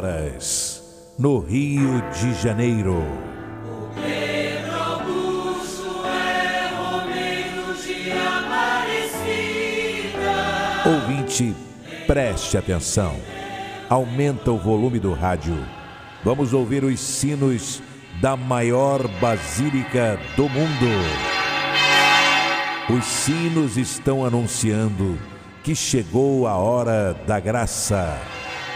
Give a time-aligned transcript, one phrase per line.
[0.00, 3.04] 22 horas, no Rio de Janeiro.
[10.84, 11.54] Ouvinte,
[12.06, 13.14] preste atenção.
[13.88, 15.56] Aumenta o volume do rádio.
[16.24, 17.82] Vamos ouvir os sinos
[18.20, 20.88] da maior basílica do mundo.
[22.88, 25.18] Os sinos estão anunciando
[25.62, 28.18] que chegou a hora da graça,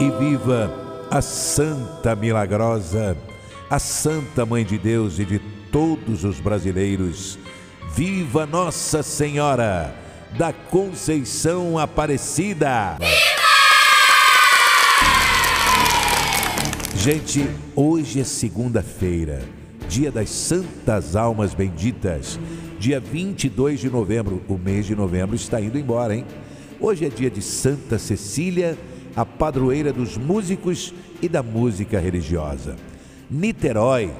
[0.00, 0.70] E viva
[1.10, 3.16] a Santa Milagrosa,
[3.68, 5.40] a Santa Mãe de Deus e de
[5.72, 7.36] todos os brasileiros.
[7.94, 9.92] Viva Nossa Senhora
[10.38, 12.96] da Conceição Aparecida!
[16.94, 19.40] Gente, hoje é segunda-feira,
[19.88, 22.38] dia das Santas Almas Benditas,
[22.78, 24.42] dia 22 de novembro.
[24.48, 26.24] O mês de novembro está indo embora, hein?
[26.80, 28.78] Hoje é dia de Santa Cecília,
[29.18, 32.76] a padroeira dos músicos e da música religiosa.
[33.28, 34.12] Niterói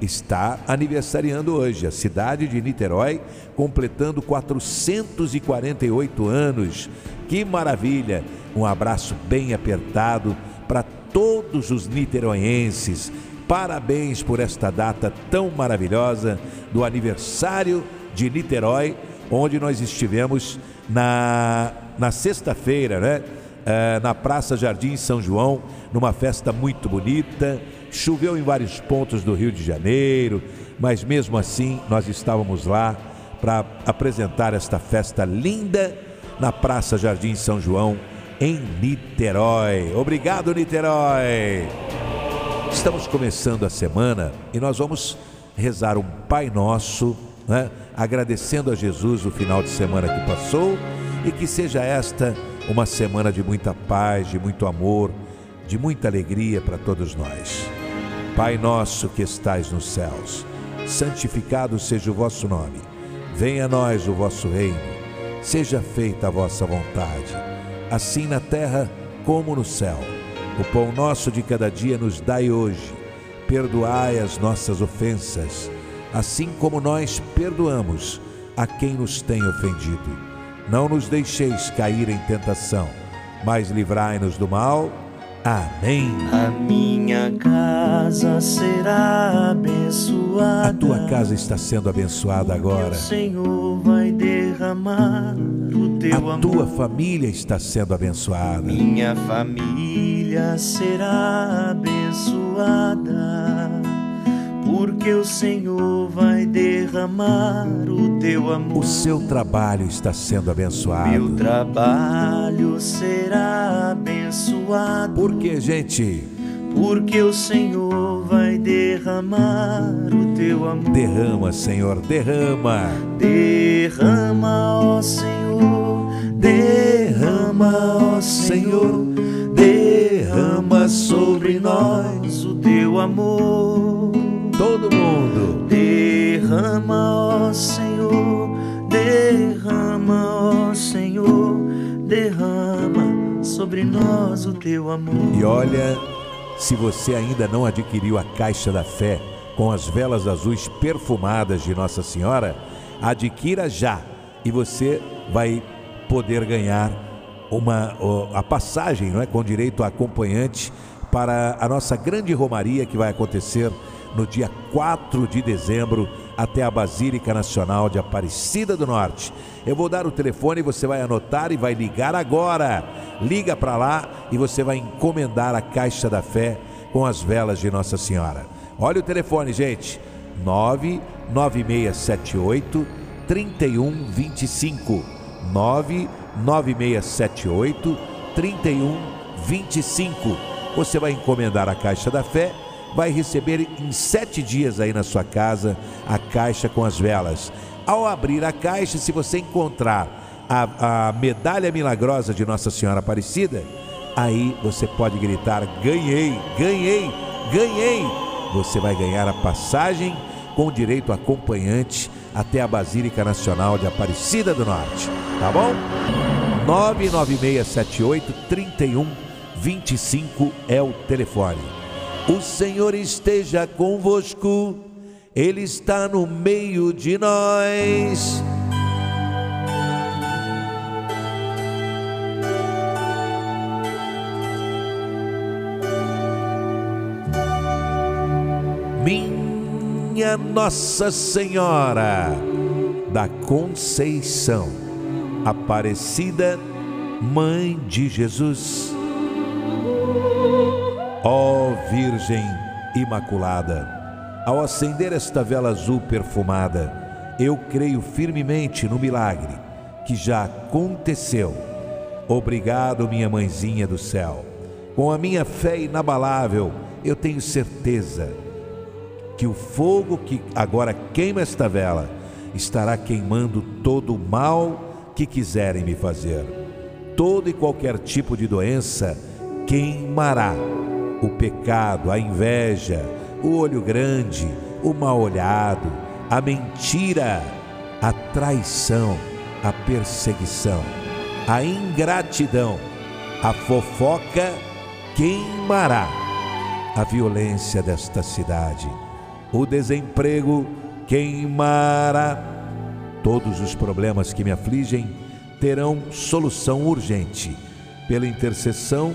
[0.00, 3.20] está aniversariando hoje, a cidade de Niterói
[3.56, 6.88] completando 448 anos.
[7.28, 8.22] Que maravilha!
[8.54, 10.36] Um abraço bem apertado
[10.68, 13.10] para todos os niteroienses.
[13.48, 16.38] Parabéns por esta data tão maravilhosa
[16.72, 17.82] do aniversário
[18.14, 18.96] de Niterói,
[19.28, 23.20] onde nós estivemos na, na sexta-feira, né?
[23.66, 27.60] Eh, na Praça Jardim São João, numa festa muito bonita.
[27.90, 30.42] Choveu em vários pontos do Rio de Janeiro,
[30.78, 32.94] mas mesmo assim nós estávamos lá
[33.40, 35.96] para apresentar esta festa linda
[36.38, 37.96] na Praça Jardim São João,
[38.40, 39.94] em Niterói.
[39.94, 41.66] Obrigado, Niterói!
[42.70, 45.16] Estamos começando a semana e nós vamos
[45.56, 47.16] rezar um Pai Nosso,
[47.48, 47.70] né?
[47.96, 50.76] agradecendo a Jesus o final de semana que passou
[51.24, 52.34] e que seja esta
[52.68, 55.10] uma semana de muita paz, de muito amor,
[55.66, 57.68] de muita alegria para todos nós.
[58.36, 60.46] Pai nosso que estais nos céus,
[60.86, 62.80] santificado seja o vosso nome.
[63.34, 64.94] Venha a nós o vosso reino.
[65.42, 67.34] Seja feita a vossa vontade,
[67.90, 68.90] assim na terra
[69.26, 69.98] como no céu.
[70.58, 72.94] O pão nosso de cada dia nos dai hoje.
[73.46, 75.70] Perdoai as nossas ofensas,
[76.14, 78.20] assim como nós perdoamos
[78.56, 80.33] a quem nos tem ofendido.
[80.70, 82.88] Não nos deixeis cair em tentação,
[83.44, 84.90] mas livrai-nos do mal.
[85.44, 86.10] Amém.
[86.32, 90.68] A minha casa será abençoada.
[90.70, 92.92] A tua casa está sendo abençoada agora.
[92.92, 96.38] O Senhor vai derramar o teu A amor.
[96.40, 98.62] tua família está sendo abençoada.
[98.62, 103.53] Minha família será abençoada,
[104.74, 108.78] porque o Senhor vai derramar o teu amor.
[108.78, 111.36] O seu trabalho está sendo Meu abençoado.
[111.36, 116.24] trabalho será abençoado, Porque, gente,
[116.74, 120.90] porque o Senhor vai derramar o teu amor.
[120.92, 122.88] derrama, Senhor, derrama.
[123.16, 129.04] Derrama, ó Senhor, derrama, ó Senhor,
[129.54, 134.23] derrama sobre nós o teu amor.
[134.56, 135.66] Todo mundo.
[135.68, 138.48] Derrama, ó Senhor,
[138.88, 141.56] derrama, ó Senhor,
[142.06, 145.34] derrama sobre nós o teu amor.
[145.36, 145.98] E olha,
[146.56, 149.20] se você ainda não adquiriu a caixa da fé
[149.56, 152.56] com as velas azuis perfumadas de Nossa Senhora,
[153.02, 154.00] adquira já
[154.44, 155.00] e você
[155.32, 155.62] vai
[156.08, 156.92] poder ganhar
[157.50, 157.96] uma
[158.32, 160.72] a passagem, não é, com direito a acompanhante
[161.10, 163.70] para a nossa grande romaria que vai acontecer
[164.14, 169.32] no dia 4 de dezembro até a Basílica Nacional de Aparecida do Norte.
[169.66, 172.84] Eu vou dar o telefone, você vai anotar e vai ligar agora.
[173.20, 176.58] Liga para lá e você vai encomendar a caixa da fé
[176.92, 178.46] com as velas de Nossa Senhora.
[178.78, 180.00] Olha o telefone, gente.
[180.44, 182.86] 99678
[183.26, 185.04] 3125.
[185.52, 187.98] 99678
[188.34, 190.36] 3125.
[190.76, 192.52] Você vai encomendar a caixa da fé,
[192.94, 195.76] vai receber em sete dias aí na sua casa
[196.06, 197.52] a caixa com as velas.
[197.86, 200.08] Ao abrir a caixa, se você encontrar
[200.48, 203.62] a, a medalha milagrosa de Nossa Senhora Aparecida,
[204.16, 207.10] aí você pode gritar: ganhei, ganhei,
[207.52, 208.04] ganhei.
[208.54, 210.16] Você vai ganhar a passagem
[210.54, 215.10] com direito acompanhante até a Basílica Nacional de Aparecida do Norte.
[215.40, 215.74] Tá bom?
[216.66, 221.83] 99678 3125 é o telefone.
[222.26, 224.78] O Senhor esteja convosco,
[225.36, 228.42] Ele está no meio de nós.
[239.04, 242.28] Minha Nossa Senhora
[243.12, 244.70] da Conceição,
[245.44, 246.58] Aparecida,
[247.20, 248.93] Mãe de Jesus.
[251.26, 252.44] Ó Virgem
[252.94, 253.88] Imaculada,
[254.44, 259.58] ao acender esta vela azul perfumada, eu creio firmemente no milagre
[260.06, 261.56] que já aconteceu.
[262.28, 264.44] Obrigado, minha mãezinha do céu.
[264.94, 266.70] Com a minha fé inabalável,
[267.02, 268.30] eu tenho certeza
[269.38, 272.06] que o fogo que agora queima esta vela
[272.54, 276.44] estará queimando todo o mal que quiserem me fazer.
[277.16, 279.16] Todo e qualquer tipo de doença
[279.66, 280.54] queimará.
[281.24, 283.04] O pecado, a inveja,
[283.42, 284.48] o olho grande,
[284.82, 285.90] o mal olhado,
[286.28, 287.42] a mentira,
[288.02, 289.16] a traição,
[289.62, 290.82] a perseguição,
[291.48, 292.78] a ingratidão,
[293.42, 294.52] a fofoca
[295.16, 296.08] queimará
[296.96, 298.88] a violência desta cidade
[299.54, 300.66] o desemprego
[301.06, 302.42] queimará.
[303.22, 305.08] Todos os problemas que me afligem
[305.60, 307.56] terão solução urgente
[308.08, 309.14] pela intercessão